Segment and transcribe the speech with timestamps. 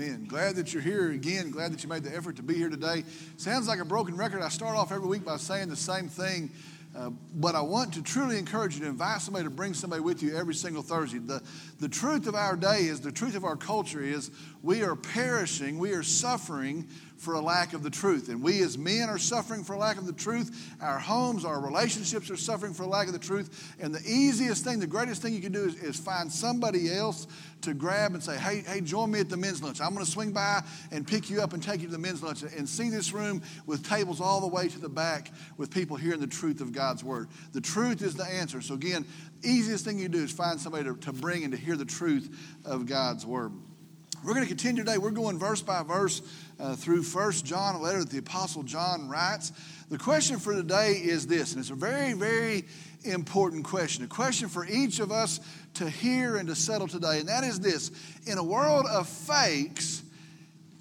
[0.00, 0.26] Amen.
[0.28, 1.50] Glad that you're here again.
[1.50, 3.02] Glad that you made the effort to be here today.
[3.36, 4.42] Sounds like a broken record.
[4.42, 6.52] I start off every week by saying the same thing,
[6.96, 10.22] uh, but I want to truly encourage you to invite somebody to bring somebody with
[10.22, 11.18] you every single Thursday.
[11.18, 11.42] The,
[11.80, 14.30] the truth of our day is, the truth of our culture is,
[14.62, 16.88] we are perishing, we are suffering
[17.18, 18.28] for a lack of the truth.
[18.28, 20.72] And we as men are suffering for a lack of the truth.
[20.80, 23.74] Our homes, our relationships are suffering for a lack of the truth.
[23.80, 27.26] And the easiest thing, the greatest thing you can do is, is find somebody else
[27.62, 29.80] to grab and say, hey, hey, join me at the men's lunch.
[29.80, 32.22] I'm going to swing by and pick you up and take you to the men's
[32.22, 35.96] lunch and see this room with tables all the way to the back with people
[35.96, 37.28] hearing the truth of God's word.
[37.52, 38.60] The truth is the answer.
[38.60, 39.04] So again,
[39.42, 42.60] easiest thing you do is find somebody to, to bring and to hear the truth
[42.64, 43.52] of God's word.
[44.24, 44.98] We're going to continue today.
[44.98, 46.22] We're going verse by verse
[46.58, 49.52] uh, through First John, a letter that the Apostle John writes.
[49.90, 52.64] The question for today is this, and it's a very, very
[53.04, 55.38] important question, a question for each of us
[55.74, 57.92] to hear and to settle today, and that is this
[58.26, 60.02] In a world of fakes,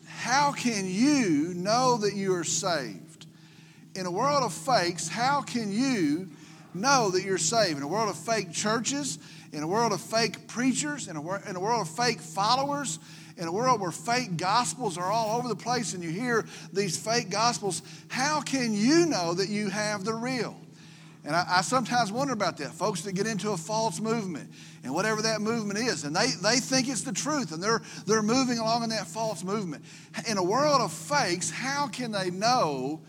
[0.08, 3.28] how can you know that you are saved?
[3.94, 6.28] In a world of fakes, how can you
[6.74, 7.78] know that you're saved?
[7.78, 9.20] In a world of fake churches,
[9.54, 12.98] in a world of fake preachers, in a, in a world of fake followers,
[13.38, 16.98] in a world where fake gospels are all over the place and you hear these
[16.98, 20.58] fake gospels, how can you know that you have the real?
[21.24, 22.72] And I, I, sometimes wonder about that.
[22.72, 24.50] Folks that get into a false movement
[24.84, 28.24] and whatever that movement is, and they, they think it's the truth and they're, they're
[28.24, 29.84] moving along in that false movement.
[30.28, 33.02] In a world of fakes, how can they know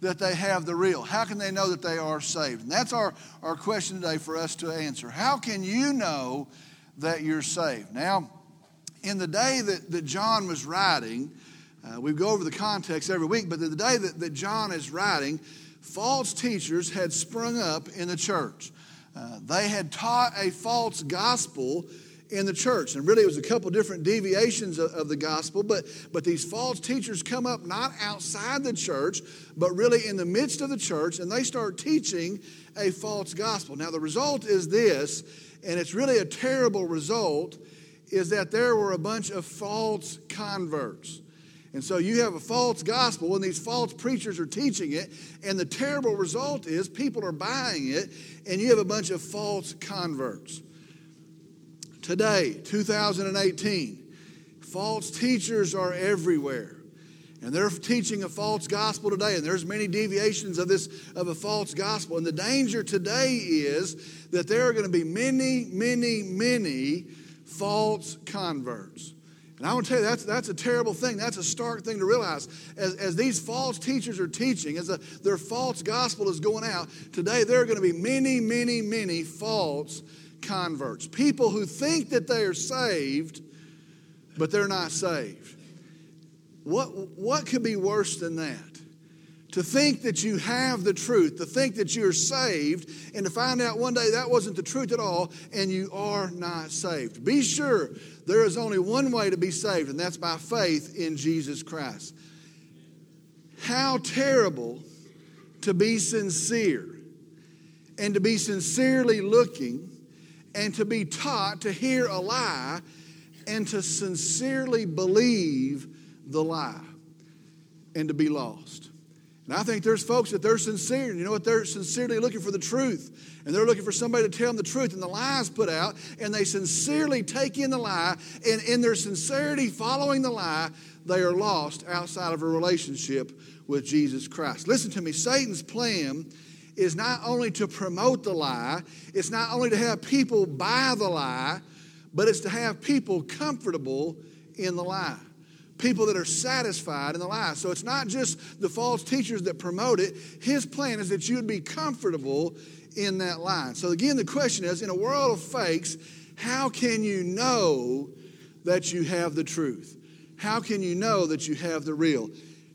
[0.00, 1.02] that they have the real?
[1.02, 2.62] How can they know that they are saved?
[2.62, 5.10] And that's our, our question today for us to answer.
[5.10, 6.48] How can you know
[6.98, 7.94] that you're saved?
[7.94, 8.30] Now,
[9.06, 11.30] in the day that, that John was writing,
[11.84, 14.90] uh, we go over the context every week, but the day that, that John is
[14.90, 15.38] writing,
[15.80, 18.72] false teachers had sprung up in the church.
[19.14, 21.84] Uh, they had taught a false gospel
[22.30, 22.96] in the church.
[22.96, 26.44] And really, it was a couple different deviations of, of, the gospel, but, but these
[26.44, 29.20] false teachers come up not outside the church,
[29.56, 32.40] but really in the midst of the church, and they start teaching
[32.76, 33.76] a false gospel.
[33.76, 35.22] Now, the result is this,
[35.64, 37.56] and it's really a terrible result,
[38.10, 41.20] is that there were a bunch of false converts.
[41.72, 45.12] And so you have a false gospel, and these false preachers are teaching it,
[45.44, 48.10] and the terrible result is people are buying it,
[48.48, 50.62] and you have a bunch of false converts.
[52.00, 54.14] Today, 2018,
[54.60, 56.76] false teachers are everywhere.
[57.42, 61.34] And they're teaching a false gospel today, and there's many deviations of this of a
[61.34, 62.16] false gospel.
[62.16, 67.06] And the danger today is that there are going to be many, many, many
[67.46, 69.14] false converts.
[69.58, 71.16] And I want to tell you, that's, that's a terrible thing.
[71.16, 72.46] That's a stark thing to realize.
[72.76, 76.88] As, as these false teachers are teaching, as a, their false gospel is going out,
[77.12, 80.02] today there are going to be many, many, many false
[80.42, 81.06] converts.
[81.06, 83.40] People who think that they are saved,
[84.36, 85.56] but they're not saved.
[86.64, 88.75] What, what could be worse than that?
[89.56, 93.62] To think that you have the truth, to think that you're saved, and to find
[93.62, 97.24] out one day that wasn't the truth at all, and you are not saved.
[97.24, 97.88] Be sure
[98.26, 102.14] there is only one way to be saved, and that's by faith in Jesus Christ.
[103.62, 104.78] How terrible
[105.62, 106.84] to be sincere
[107.98, 109.88] and to be sincerely looking
[110.54, 112.82] and to be taught to hear a lie
[113.46, 115.86] and to sincerely believe
[116.26, 116.84] the lie
[117.94, 118.90] and to be lost.
[119.46, 121.14] And I think there's folks that they're sincere.
[121.14, 121.44] You know what?
[121.44, 123.40] They're sincerely looking for the truth.
[123.44, 124.92] And they're looking for somebody to tell them the truth.
[124.92, 125.96] And the lie's put out.
[126.20, 128.16] And they sincerely take in the lie.
[128.48, 130.70] And in their sincerity following the lie,
[131.04, 134.66] they are lost outside of a relationship with Jesus Christ.
[134.66, 135.12] Listen to me.
[135.12, 136.26] Satan's plan
[136.74, 138.82] is not only to promote the lie,
[139.14, 141.60] it's not only to have people buy the lie,
[142.12, 144.16] but it's to have people comfortable
[144.56, 145.16] in the lie
[145.78, 147.54] people that are satisfied in the lie.
[147.54, 150.16] So it's not just the false teachers that promote it.
[150.40, 152.56] His plan is that you would be comfortable
[152.96, 153.72] in that lie.
[153.74, 155.96] So again, the question is in a world of fakes,
[156.36, 158.08] how can you know
[158.64, 159.96] that you have the truth?
[160.36, 162.30] How can you know that you have the real?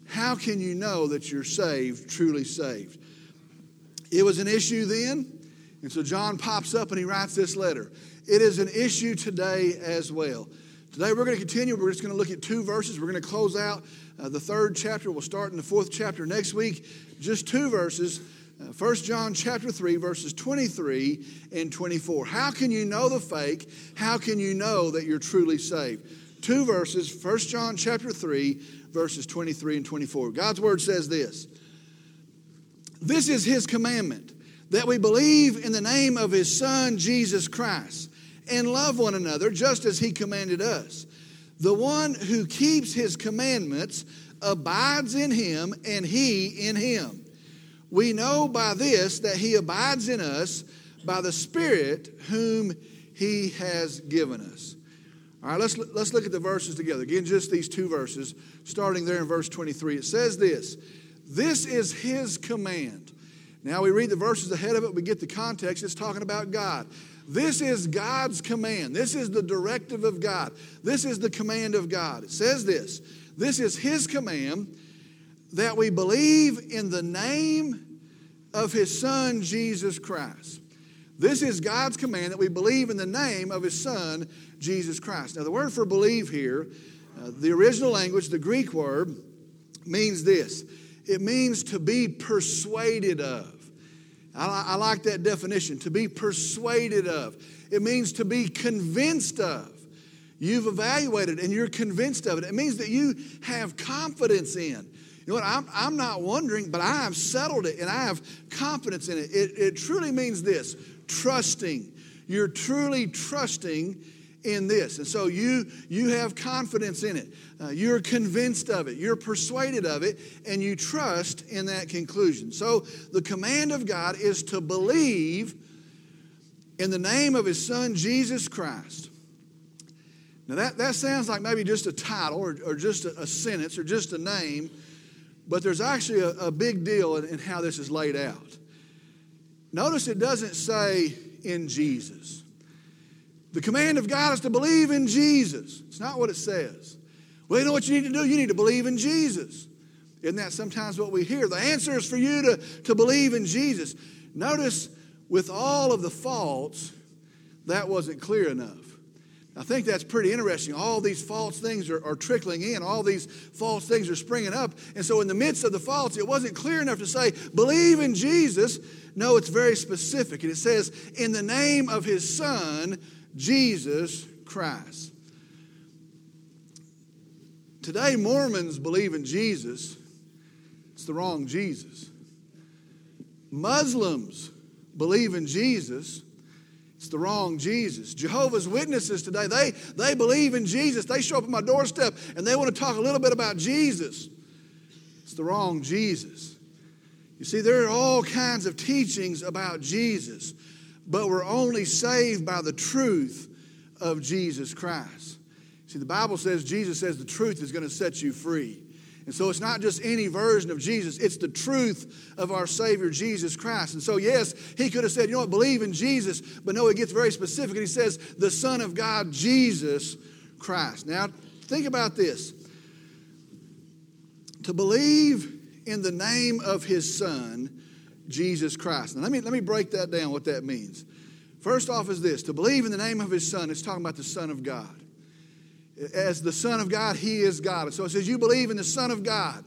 [0.07, 2.99] How can you know that you're saved, truly saved?
[4.11, 5.39] It was an issue then,
[5.81, 7.91] and so John pops up and he writes this letter.
[8.27, 10.49] It is an issue today as well.
[10.91, 11.77] Today we're going to continue.
[11.77, 12.99] We're just going to look at two verses.
[12.99, 13.85] We're going to close out
[14.19, 15.09] uh, the third chapter.
[15.09, 16.85] We'll start in the fourth chapter next week.
[17.21, 18.19] Just two verses.
[18.59, 22.25] Uh, 1 John chapter 3, verses 23 and 24.
[22.25, 23.71] How can you know the fake?
[23.95, 26.43] How can you know that you're truly saved?
[26.43, 28.59] Two verses, 1 John chapter 3,
[28.91, 30.31] verses 23 and 24.
[30.31, 31.47] God's word says this
[33.01, 34.33] This is his commandment,
[34.71, 38.09] that we believe in the name of his Son, Jesus Christ
[38.49, 41.05] and love one another just as he commanded us.
[41.59, 44.05] The one who keeps his commandments
[44.41, 47.23] abides in him, and he in him.
[47.91, 50.63] We know by this that he abides in us
[51.05, 52.73] by the Spirit whom
[53.13, 54.75] he has given us.
[55.43, 57.03] All right, let's, let's look at the verses together.
[57.03, 59.97] Again, just these two verses, starting there in verse 23.
[59.97, 60.77] It says this
[61.27, 63.11] This is his command.
[63.63, 65.83] Now we read the verses ahead of it, we get the context.
[65.83, 66.87] It's talking about God.
[67.27, 68.95] This is God's command.
[68.95, 70.53] This is the directive of God.
[70.83, 72.23] This is the command of God.
[72.23, 73.01] It says this
[73.37, 74.77] this is His command
[75.53, 77.99] that we believe in the name
[78.53, 80.61] of His Son, Jesus Christ.
[81.17, 84.27] This is God's command that we believe in the name of His Son,
[84.59, 85.37] Jesus Christ.
[85.37, 86.67] Now, the word for believe here,
[87.21, 89.15] uh, the original language, the Greek word,
[89.85, 90.63] means this
[91.05, 93.60] it means to be persuaded of.
[94.35, 97.35] I, I like that definition to be persuaded of.
[97.71, 99.71] It means to be convinced of.
[100.39, 102.43] You've evaluated and you're convinced of it.
[102.43, 104.87] It means that you have confidence in.
[105.25, 105.43] You know what?
[105.43, 109.29] I'm, I'm not wondering, but I have settled it and I have confidence in it.
[109.31, 110.75] It, it truly means this
[111.07, 111.91] trusting.
[112.27, 114.03] You're truly trusting
[114.43, 114.97] in this.
[114.97, 117.27] And so you, you have confidence in it.
[117.61, 118.97] Uh, you're convinced of it.
[118.97, 120.19] You're persuaded of it.
[120.47, 122.51] And you trust in that conclusion.
[122.51, 125.55] So the command of God is to believe
[126.79, 129.09] in the name of his son, Jesus Christ.
[130.47, 133.77] Now, that, that sounds like maybe just a title or, or just a, a sentence
[133.77, 134.69] or just a name,
[135.47, 138.57] but there's actually a, a big deal in, in how this is laid out.
[139.71, 141.13] Notice it doesn't say
[141.43, 142.40] in Jesus.
[143.53, 145.81] The command of God is to believe in Jesus.
[145.87, 146.97] It's not what it says.
[147.49, 148.25] Well, you know what you need to do?
[148.25, 149.67] You need to believe in Jesus.
[150.21, 151.47] Isn't that sometimes what we hear?
[151.47, 153.95] The answer is for you to, to believe in Jesus.
[154.33, 154.87] Notice,
[155.29, 156.93] with all of the faults,
[157.65, 158.91] that wasn't clear enough.
[159.57, 160.73] I think that's pretty interesting.
[160.73, 164.73] All these false things are, are, trickling in, all these false things are springing up.
[164.95, 167.99] And so, in the midst of the faults, it wasn't clear enough to say, believe
[167.99, 168.79] in Jesus.
[169.13, 170.43] No, it's very specific.
[170.43, 172.97] And it says, in the name of his Son,
[173.35, 175.13] Jesus Christ.
[177.81, 179.97] Today, Mormons believe in Jesus.
[180.93, 182.09] It's the wrong Jesus.
[183.49, 184.51] Muslims
[184.95, 186.21] believe in Jesus.
[186.97, 188.13] It's the wrong Jesus.
[188.13, 191.05] Jehovah's Witnesses today, they, they believe in Jesus.
[191.05, 193.57] They show up at my doorstep and they want to talk a little bit about
[193.57, 194.29] Jesus.
[195.23, 196.57] It's the wrong Jesus.
[197.39, 200.53] You see, there are all kinds of teachings about Jesus
[201.07, 203.49] but we're only saved by the truth
[203.99, 205.37] of Jesus Christ.
[205.87, 208.81] See, the Bible says, Jesus says the truth is going to set you free.
[209.25, 213.09] And so it's not just any version of Jesus, it's the truth of our Savior,
[213.09, 213.93] Jesus Christ.
[213.93, 216.87] And so, yes, he could have said, you know what, believe in Jesus, but no,
[216.87, 220.17] he gets very specific and he says, the Son of God, Jesus
[220.57, 221.05] Christ.
[221.05, 221.27] Now,
[221.65, 222.53] think about this.
[224.63, 227.80] To believe in the name of his Son
[228.31, 229.15] Jesus Christ.
[229.15, 231.05] Now, let me, let me break that down, what that means.
[231.59, 234.15] First off, is this to believe in the name of his Son, it's talking about
[234.15, 235.03] the Son of God.
[236.13, 237.87] As the Son of God, he is God.
[237.87, 239.63] And so it says, You believe in the Son of God,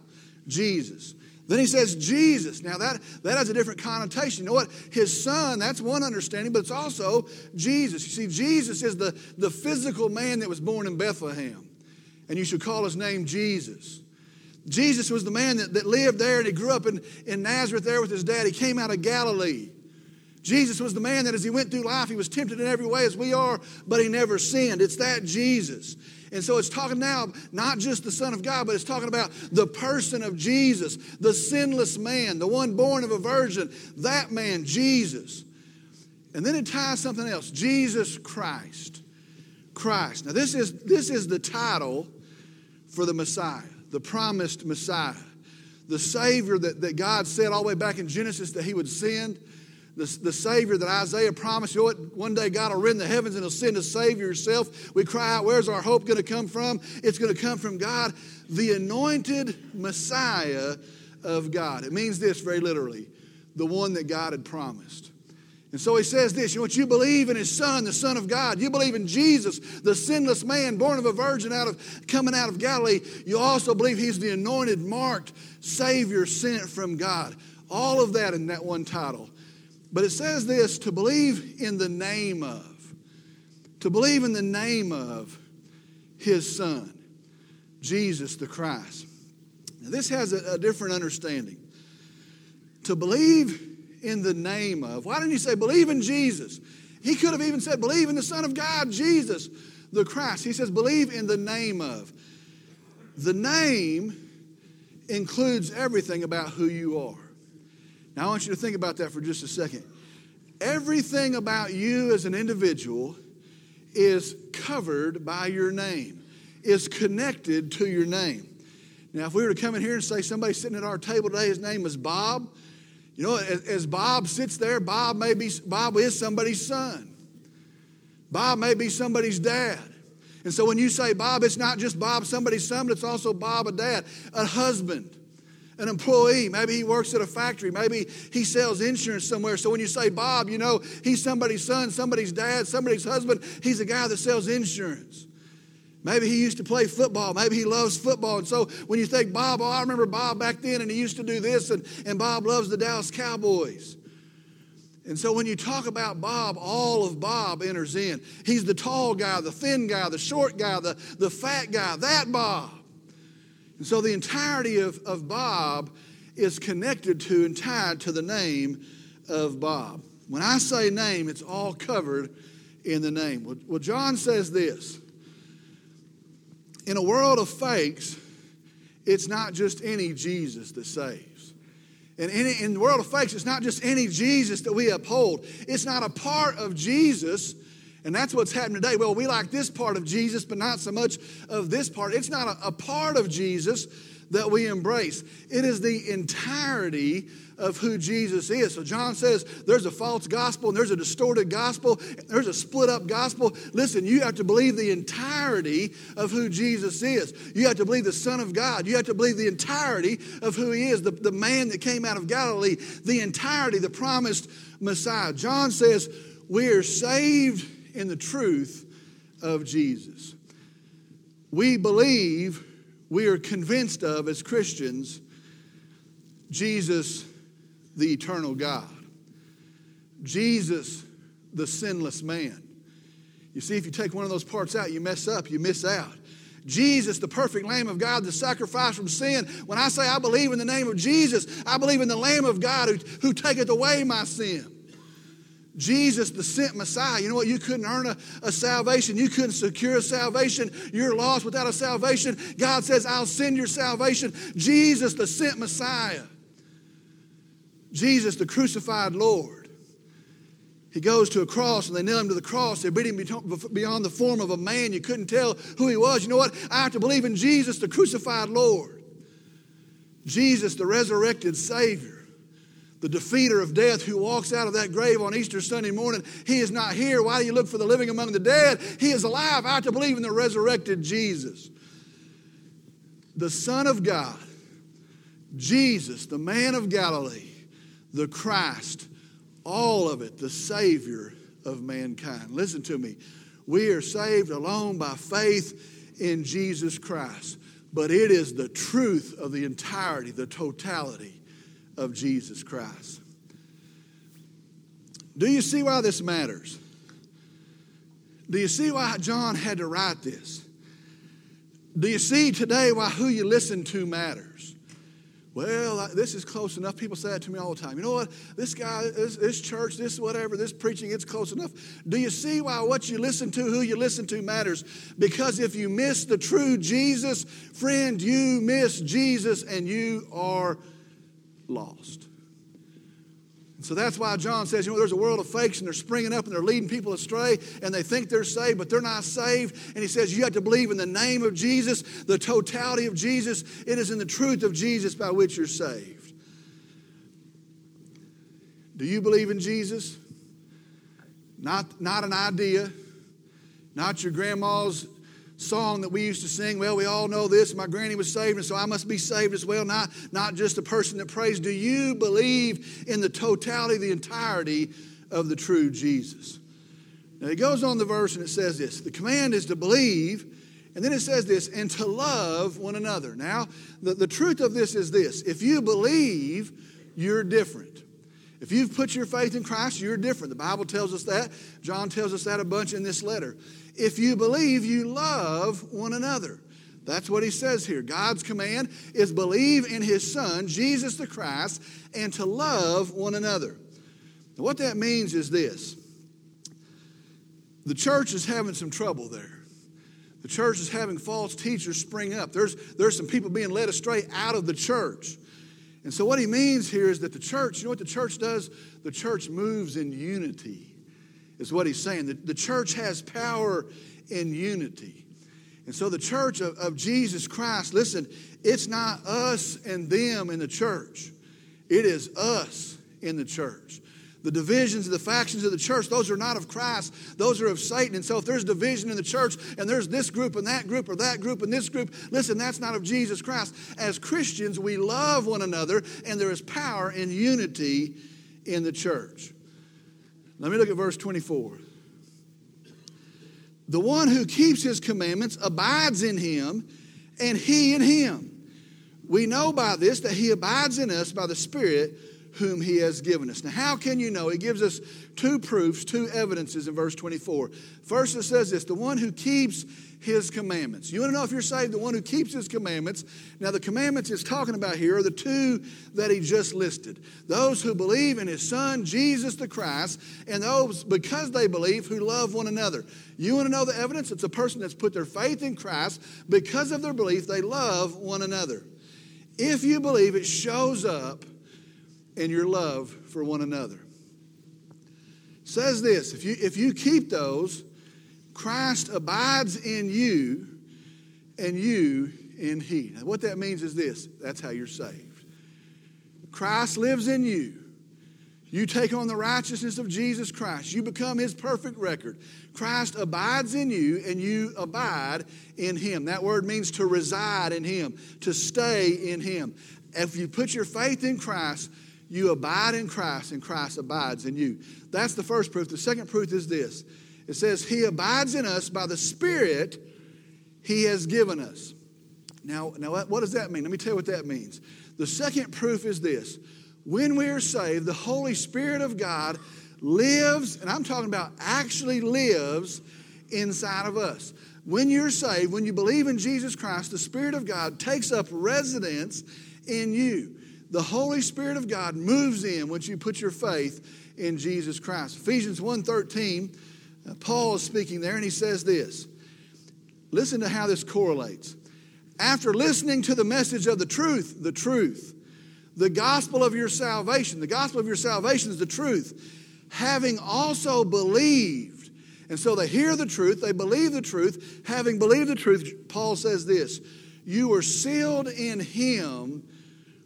[0.49, 1.15] Jesus.
[1.47, 2.63] Then he says Jesus.
[2.63, 4.45] Now that, that has a different connotation.
[4.45, 4.71] You know what?
[4.91, 8.05] His son, that's one understanding, but it's also Jesus.
[8.05, 11.69] You see, Jesus is the, the physical man that was born in Bethlehem.
[12.29, 14.01] And you should call his name Jesus.
[14.69, 17.85] Jesus was the man that, that lived there and he grew up in, in Nazareth
[17.85, 18.47] there with his dad.
[18.47, 19.71] He came out of Galilee.
[20.43, 22.87] Jesus was the man that as he went through life, he was tempted in every
[22.87, 24.83] way as we are, but he never sinned.
[24.83, 25.97] It's that Jesus.
[26.33, 29.31] And so it's talking now not just the Son of God, but it's talking about
[29.53, 34.65] the person of Jesus, the sinless man, the one born of a virgin, that man,
[34.65, 35.45] Jesus.
[36.35, 39.03] And then it ties something else Jesus Christ.
[39.73, 40.27] Christ.
[40.27, 42.07] Now, this is, this is the title
[42.89, 43.63] for the Messiah
[43.95, 45.15] the promised Messiah,
[45.87, 48.89] the Savior that, that God said all the way back in Genesis that He would
[48.89, 49.39] send,
[49.97, 51.77] the, the Savior that Isaiah promised.
[51.77, 52.17] You know what?
[52.17, 54.93] One day God will rend the heavens and He'll send a Savior Himself.
[54.97, 56.81] We cry out, Where's our hope going to come from?
[57.05, 58.13] It's going to come from God,
[58.51, 60.75] the anointed Messiah
[61.23, 61.85] of God.
[61.85, 63.07] It means this very literally
[63.55, 65.13] the one that God had promised.
[65.75, 66.77] And so he says this you know what?
[66.77, 68.61] You believe in his son, the Son of God.
[68.61, 72.49] You believe in Jesus, the sinless man born of a virgin out of coming out
[72.49, 73.01] of Galilee.
[73.27, 77.35] You also believe he's the anointed, marked Savior sent from God.
[77.69, 79.29] All of that in that one title.
[79.93, 82.95] But it says this to believe in the name of,
[83.81, 85.37] to believe in the name of
[86.19, 86.97] his son,
[87.81, 89.09] Jesus the Christ.
[89.81, 91.57] Now, this has a, a different understanding.
[92.85, 93.74] To believe
[94.05, 95.07] in the name of.
[95.07, 96.61] Why didn't he say, believe in Jesus?
[97.03, 99.49] He could have even said, believe in the Son of God, Jesus.
[99.95, 100.45] the Christ.
[100.45, 102.13] He says, believe in the name of.
[103.17, 104.21] The name
[105.09, 107.19] includes everything about who you are.
[108.17, 109.85] Now, I want you to think about that for just a second.
[110.61, 113.17] Everything about you as an individual
[113.93, 116.23] is covered by your name,
[116.63, 118.49] is connected to your name.
[119.13, 121.31] Now, if we were to come in here and say somebody sitting at our table
[121.31, 122.49] today, his name is Bob,
[123.17, 127.15] you know, as, as Bob sits there, Bob may be Bob is somebody's son.
[128.31, 129.79] Bob may be somebody's dad.
[130.43, 133.33] And so when you say Bob, it's not just Bob, somebody's son, but it's also
[133.33, 134.05] Bob, a dad,
[134.35, 135.17] a husband,
[135.79, 136.49] an employee.
[136.49, 137.71] Maybe he works at a factory.
[137.71, 139.57] Maybe he sells insurance somewhere.
[139.57, 143.43] So when you say Bob, you know he's somebody's son, somebody's dad, somebody's husband.
[143.63, 145.27] He's a guy that sells insurance.
[146.05, 147.33] Maybe he used to play football.
[147.33, 148.39] Maybe he loves football.
[148.39, 151.17] And so when you think Bob, oh, I remember Bob back then and he used
[151.17, 153.97] to do this, and, and Bob loves the Dallas Cowboys.
[155.07, 158.21] And so when you talk about Bob, all of Bob enters in.
[158.45, 162.31] He's the tall guy, the thin guy, the short guy, the, the fat guy, that
[162.31, 162.71] Bob.
[163.79, 165.91] And so the entirety of, of Bob
[166.37, 168.85] is connected to and tied to the name
[169.29, 170.03] of Bob.
[170.29, 172.35] When I say name, it's all covered
[172.85, 173.45] in the name.
[173.45, 175.01] Well, well John says this
[176.87, 178.17] In a world of fakes,
[179.07, 181.53] it's not just any Jesus that saves.
[182.19, 185.45] And in, in the world of fakes, it's not just any Jesus that we uphold.
[185.67, 187.55] It's not a part of Jesus
[188.05, 188.97] and that's what's happening today.
[188.97, 191.17] Well, we like this part of Jesus, but not so much
[191.49, 192.13] of this part.
[192.13, 193.87] It's not a, a part of Jesus
[194.35, 198.75] that we embrace, it is the entirety of who Jesus is.
[198.75, 202.91] So John says there's a false gospel and there's a distorted gospel, there's a split
[202.91, 203.57] up gospel.
[203.73, 207.33] Listen, you have to believe the entirety of who Jesus is.
[207.55, 208.87] You have to believe the Son of God.
[208.87, 212.05] You have to believe the entirety of who he is, the, the man that came
[212.05, 214.51] out of Galilee, the entirety, the promised
[214.81, 215.33] Messiah.
[215.33, 216.09] John says
[216.49, 218.85] we are saved in the truth
[219.43, 220.35] of Jesus.
[221.53, 222.65] We believe,
[223.15, 225.21] we are convinced of as Christians,
[226.51, 227.25] Jesus,
[227.97, 228.89] the eternal God,
[230.25, 231.05] Jesus,
[231.53, 232.61] the sinless man.
[233.55, 235.85] You see, if you take one of those parts out, you mess up, you miss
[235.85, 236.13] out.
[236.67, 239.47] Jesus, the perfect Lamb of God, the sacrifice from sin.
[239.67, 242.45] When I say I believe in the name of Jesus, I believe in the Lamb
[242.45, 244.74] of God who, who taketh away my sin.
[245.77, 247.21] Jesus, the sent Messiah.
[247.21, 247.49] You know what?
[247.49, 249.17] You couldn't earn a, a, salvation.
[249.17, 250.71] You couldn't secure a salvation.
[250.93, 252.39] You're lost without a salvation.
[252.59, 254.33] God says, I'll send your salvation.
[254.55, 256.23] Jesus, the sent Messiah.
[257.93, 259.69] Jesus, the crucified Lord.
[260.93, 262.83] He goes to a cross and they nail him to the cross.
[262.83, 263.17] They beat him
[263.73, 264.93] beyond the form of a man.
[264.93, 266.23] You couldn't tell who he was.
[266.23, 266.55] You know what?
[266.71, 269.03] I have to believe in Jesus, the crucified Lord.
[270.25, 272.14] Jesus, the resurrected Savior
[273.01, 276.23] the defeater of death who walks out of that grave on Easter Sunday morning.
[276.47, 277.23] He is not here.
[277.23, 278.81] Why do you look for the living among the dead?
[278.99, 279.67] He is alive.
[279.67, 281.71] I have to believe in the resurrected Jesus.
[283.37, 284.39] The Son of God,
[285.57, 287.51] Jesus, the man of Galilee,
[288.13, 289.09] the Christ,
[289.65, 291.35] all of it, the Savior
[291.65, 292.51] of mankind.
[292.51, 293.17] Listen to me.
[293.67, 297.59] We are saved alone by faith in Jesus Christ,
[297.93, 301.43] but it is the truth of the entirety, the totality
[301.97, 303.21] of Jesus Christ.
[305.37, 306.79] Do you see why this matters?
[308.49, 310.65] Do you see why John had to write this?
[311.99, 314.75] Do you see today why who you listen to matters?
[315.55, 316.97] Well, this is close enough.
[316.97, 317.97] People say that to me all the time.
[317.97, 318.33] You know what?
[318.57, 321.71] This guy, this, this, church, this whatever, this preaching, it's close enough.
[322.09, 324.83] Do you see why what you listen to, who you listen to matters?
[325.17, 330.77] Because if you miss the true Jesus, friend, you miss Jesus and you are
[331.69, 332.29] lost.
[333.81, 336.33] So that's why John says, you know, there's a world of fakes and they're springing
[336.33, 339.77] up and they're leading people astray and they think they're saved, but they're not saved.
[339.89, 343.15] And he says, you have to believe in the name of Jesus, the totality of
[343.15, 343.63] Jesus.
[343.87, 346.33] It is in the truth of Jesus by which you're saved.
[348.97, 350.17] Do you believe in Jesus?
[351.59, 352.91] Not, not an idea,
[353.95, 355.07] not your grandma's
[355.57, 356.79] song that we used to sing.
[356.79, 357.75] Well, we all know this.
[357.75, 359.85] My granny was saved, and so I must be saved as well.
[359.85, 361.61] Not, not just a person that prays.
[361.61, 364.91] Do you believe in the totality, the entirety
[365.31, 366.59] of the true Jesus?
[367.41, 370.47] Now, it goes on the verse and it says this The command is to believe,
[370.95, 373.35] and then it says this, and to love one another.
[373.35, 373.69] Now,
[374.03, 376.73] the, the truth of this is this if you believe,
[377.17, 378.04] you're different.
[378.61, 380.51] If you've put your faith in Christ, you're different.
[380.51, 381.51] The Bible tells us that.
[381.83, 383.57] John tells us that a bunch in this letter.
[383.97, 386.61] If you believe, you love one another.
[387.05, 388.01] That's what he says here.
[388.01, 391.83] God's command is believe in his son, Jesus the Christ,
[392.15, 393.77] and to love one another.
[394.57, 395.97] What that means is this
[397.85, 399.51] the church is having some trouble there.
[400.43, 402.53] The church is having false teachers spring up.
[402.53, 405.37] There's, there's some people being led astray out of the church.
[406.05, 408.39] And so, what he means here is that the church, you know what the church
[408.39, 408.71] does?
[409.03, 410.95] The church moves in unity,
[411.59, 412.27] is what he's saying.
[412.27, 413.87] The, the church has power
[414.31, 415.25] in unity.
[415.87, 418.29] And so, the church of, of Jesus Christ, listen,
[418.63, 421.31] it's not us and them in the church,
[421.89, 424.01] it is us in the church
[424.45, 427.39] the divisions, the factions of the church, those are not of Christ.
[427.39, 428.15] Those are of Satan.
[428.15, 431.09] And so if there's division in the church and there's this group and that group
[431.09, 433.75] or that group and this group, listen, that's not of Jesus Christ.
[433.99, 438.17] As Christians, we love one another and there is power in unity
[438.67, 439.51] in the church.
[440.59, 441.79] Let me look at verse 24.
[443.89, 446.89] The one who keeps his commandments abides in him,
[447.39, 448.51] and he in him.
[449.29, 452.15] We know by this that he abides in us by the Spirit
[452.55, 453.65] whom he has given us.
[453.65, 454.49] Now, how can you know?
[454.49, 455.01] He gives us
[455.37, 457.71] two proofs, two evidences in verse 24.
[458.05, 459.85] First, it says this the one who keeps
[460.21, 461.13] his commandments.
[461.13, 461.93] You want to know if you're saved?
[461.93, 463.25] The one who keeps his commandments.
[463.61, 465.85] Now, the commandments he's talking about here are the two
[466.15, 471.05] that he just listed those who believe in his son, Jesus the Christ, and those,
[471.05, 473.05] because they believe, who love one another.
[473.37, 474.31] You want to know the evidence?
[474.31, 476.23] It's a person that's put their faith in Christ.
[476.49, 478.83] Because of their belief, they love one another.
[479.59, 481.45] If you believe, it shows up
[482.37, 484.01] and your love for one another.
[485.65, 487.83] Says this if you, if you keep those,
[488.53, 490.69] Christ abides in you
[491.59, 493.13] and you in He.
[493.15, 495.45] Now, what that means is this that's how you're saved.
[496.53, 497.85] Christ lives in you.
[498.75, 500.93] You take on the righteousness of Jesus Christ.
[500.93, 502.41] You become his perfect record.
[502.73, 505.45] Christ abides in you and you abide
[505.77, 506.25] in him.
[506.25, 509.77] That word means to reside in him, to stay in him.
[510.13, 511.89] If you put your faith in Christ,
[512.29, 514.79] you abide in Christ, and Christ abides in you.
[515.11, 515.89] That's the first proof.
[515.89, 517.05] The second proof is this
[517.47, 519.99] it says, He abides in us by the Spirit
[520.83, 521.95] He has given us.
[522.65, 523.83] Now, now what does that mean?
[523.83, 524.81] Let me tell you what that means.
[525.19, 526.59] The second proof is this
[527.05, 529.59] when we are saved, the Holy Spirit of God
[530.01, 533.03] lives, and I'm talking about actually lives
[533.51, 534.53] inside of us.
[534.85, 538.47] When you're saved, when you believe in Jesus Christ, the Spirit of God takes up
[538.51, 539.43] residence
[539.87, 540.57] in you
[540.95, 545.37] the Holy Spirit of God moves in once you put your faith in Jesus Christ.
[545.37, 546.71] Ephesians 1:13,
[547.29, 549.27] uh, Paul is speaking there and he says this.
[550.31, 551.75] Listen to how this correlates.
[552.39, 555.35] After listening to the message of the truth, the truth,
[555.97, 561.03] the gospel of your salvation, the gospel of your salvation is the truth, having also
[561.03, 562.11] believed.
[562.49, 564.83] And so they hear the truth, they believe the truth.
[564.87, 567.01] Having believed the truth, Paul says this
[567.45, 569.65] You are sealed in him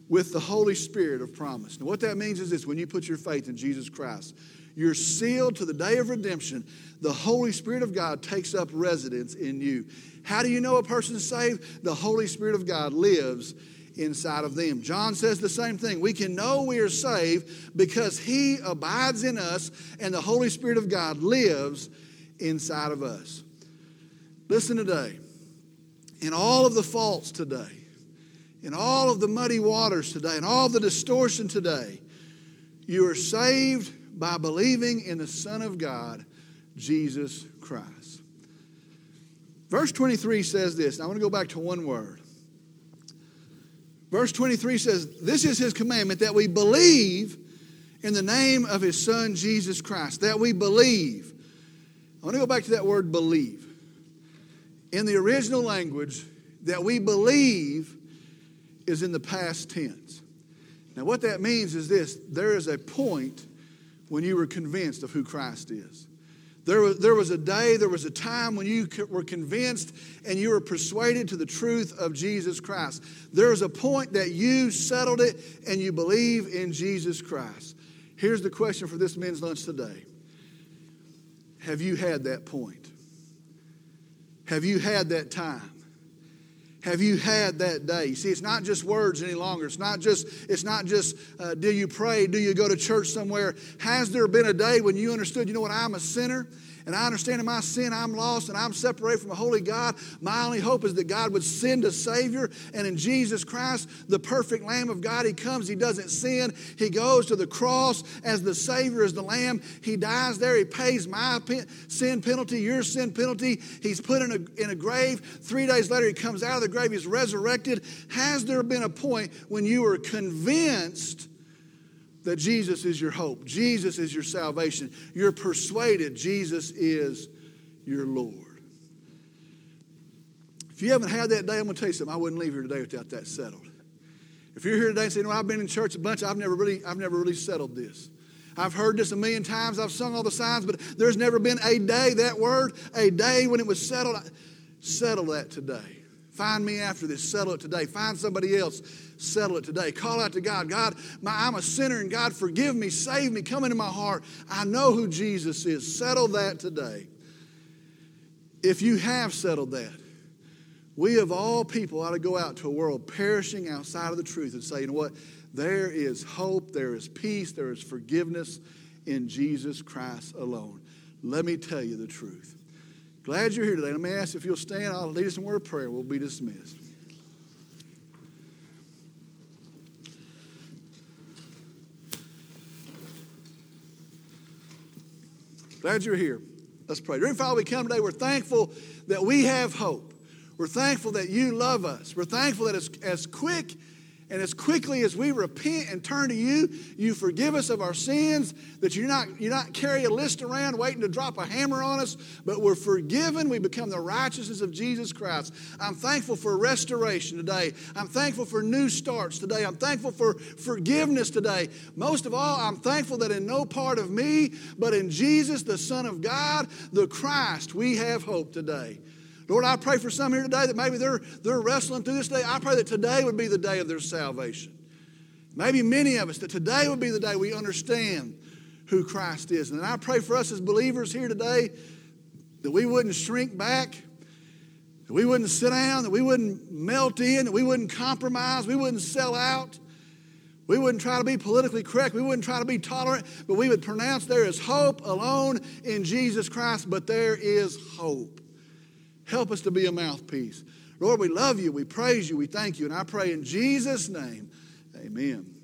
[0.08, 1.78] with the Holy Spirit of promise.
[1.80, 4.34] Now, what that means is this when you put your faith in Jesus Christ,
[4.74, 6.64] you're sealed to the day of redemption.
[7.00, 9.86] The Holy Spirit of God takes up residence in you.
[10.22, 11.84] How do you know a person is saved?
[11.84, 13.54] The Holy Spirit of God lives
[13.96, 14.82] inside of them.
[14.82, 16.00] John says the same thing.
[16.00, 20.78] We can know we are saved because He abides in us and the Holy Spirit
[20.78, 21.88] of God lives
[22.38, 23.42] inside of us.
[24.48, 25.18] Listen today.
[26.20, 27.77] In all of the faults today,
[28.62, 32.00] in all of the muddy waters today and all the distortion today,
[32.86, 36.24] you are saved by believing in the Son of God,
[36.76, 38.22] Jesus Christ.
[39.68, 41.00] Verse 23 says this.
[41.00, 42.20] I want to go back to one word.
[44.10, 47.36] Verse 23 says, This is his commandment that we believe
[48.02, 50.22] in the name of his Son, Jesus Christ.
[50.22, 51.32] That we believe.
[52.22, 53.66] I want to go back to that word believe.
[54.92, 56.24] In the original language,
[56.62, 57.97] that we believe
[58.88, 60.22] is in the past tense.
[60.96, 63.46] Now, what that means is this there is a point
[64.08, 66.06] when you were convinced of who Christ is.
[66.64, 69.94] There was, there was a day, there was a time when you were convinced
[70.26, 73.02] and you were persuaded to the truth of Jesus Christ.
[73.32, 77.74] There is a point that you settled it and you believe in Jesus Christ.
[78.16, 80.04] Here's the question for this men's lunch today
[81.60, 82.90] Have you had that point?
[84.46, 85.77] Have you had that time?
[86.82, 88.14] Have you had that day?
[88.14, 89.66] See, it's not just words any longer.
[89.66, 92.26] It's not just, it's not just uh, do you pray?
[92.26, 93.56] Do you go to church somewhere?
[93.80, 96.46] Has there been a day when you understood, you know what, I'm a sinner
[96.88, 99.96] and I understand in my sin I'm lost and I'm separated from a holy God.
[100.22, 102.48] My only hope is that God would send a Savior.
[102.72, 105.68] And in Jesus Christ, the perfect Lamb of God, He comes.
[105.68, 106.54] He doesn't sin.
[106.78, 109.60] He goes to the cross as the Savior, as the Lamb.
[109.82, 110.56] He dies there.
[110.56, 111.40] He pays my
[111.88, 113.60] sin penalty, your sin penalty.
[113.82, 115.20] He's put in a, in a grave.
[115.42, 116.92] Three days later, He comes out of the grave.
[116.92, 117.84] He's resurrected.
[118.10, 121.28] Has there been a point when you were convinced?
[122.24, 124.92] that Jesus is your hope, Jesus is your salvation.
[125.14, 127.28] You're persuaded Jesus is
[127.86, 128.62] your Lord.
[130.70, 132.12] If you haven't had that day, I'm going to tell you something.
[132.12, 133.66] I wouldn't leave here today without that settled.
[134.54, 136.54] If you're here today and say, you I've been in church a bunch, I've never
[136.54, 138.10] really, I've never really settled this.
[138.58, 139.78] I've heard this a million times.
[139.78, 143.46] I've sung all the signs, but there's never been a day, that word, a day
[143.46, 144.30] when it was settled.
[144.80, 145.97] Settle that today.
[146.38, 147.28] Find me after this.
[147.28, 147.84] Settle it today.
[147.84, 148.80] Find somebody else.
[149.16, 149.90] Settle it today.
[149.90, 150.68] Call out to God.
[150.68, 154.22] God, my, I'm a sinner, and God, forgive me, save me, come into my heart.
[154.48, 155.98] I know who Jesus is.
[155.98, 157.08] Settle that today.
[158.62, 159.92] If you have settled that,
[160.94, 164.22] we of all people ought to go out to a world perishing outside of the
[164.22, 165.14] truth and say, you know what?
[165.54, 168.60] There is hope, there is peace, there is forgiveness
[169.06, 170.82] in Jesus Christ alone.
[171.24, 172.57] Let me tell you the truth.
[173.28, 173.92] Glad you're here today.
[173.92, 174.86] Let me ask if you'll stand.
[174.86, 175.90] I'll lead us in a word of prayer.
[175.90, 176.78] We'll be dismissed.
[185.82, 186.40] Glad you're here.
[186.86, 187.18] Let's pray.
[187.18, 188.00] Dear Father, we come today.
[188.00, 188.72] We're thankful
[189.08, 190.14] that we have hope.
[190.56, 192.16] We're thankful that you love us.
[192.16, 193.74] We're thankful that as, as quick
[194.30, 197.94] and as quickly as we repent and turn to you, you forgive us of our
[197.94, 201.82] sins, that you're not, you're not carry a list around waiting to drop a hammer
[201.82, 203.48] on us, but we're forgiven.
[203.48, 205.54] We become the righteousness of Jesus Christ.
[205.80, 207.72] I'm thankful for restoration today.
[207.96, 209.64] I'm thankful for new starts today.
[209.64, 211.68] I'm thankful for forgiveness today.
[211.96, 215.78] Most of all, I'm thankful that in no part of me, but in Jesus, the
[215.78, 218.98] Son of God, the Christ, we have hope today.
[219.48, 222.42] Lord, I pray for some here today that maybe they're, they're wrestling through this day.
[222.44, 224.76] I pray that today would be the day of their salvation.
[225.56, 228.38] Maybe many of us, that today would be the day we understand
[228.86, 229.70] who Christ is.
[229.70, 231.70] And I pray for us as believers here today
[232.62, 233.90] that we wouldn't shrink back,
[235.06, 238.76] that we wouldn't sit down, that we wouldn't melt in, that we wouldn't compromise, we
[238.76, 239.78] wouldn't sell out.
[240.66, 242.14] We wouldn't try to be politically correct.
[242.14, 246.04] We wouldn't try to be tolerant, but we would pronounce there is hope alone in
[246.04, 248.42] Jesus Christ, but there is hope.
[249.28, 250.64] Help us to be a mouthpiece.
[251.00, 254.08] Lord, we love you, we praise you, we thank you, and I pray in Jesus'
[254.08, 254.50] name,
[254.96, 255.57] amen.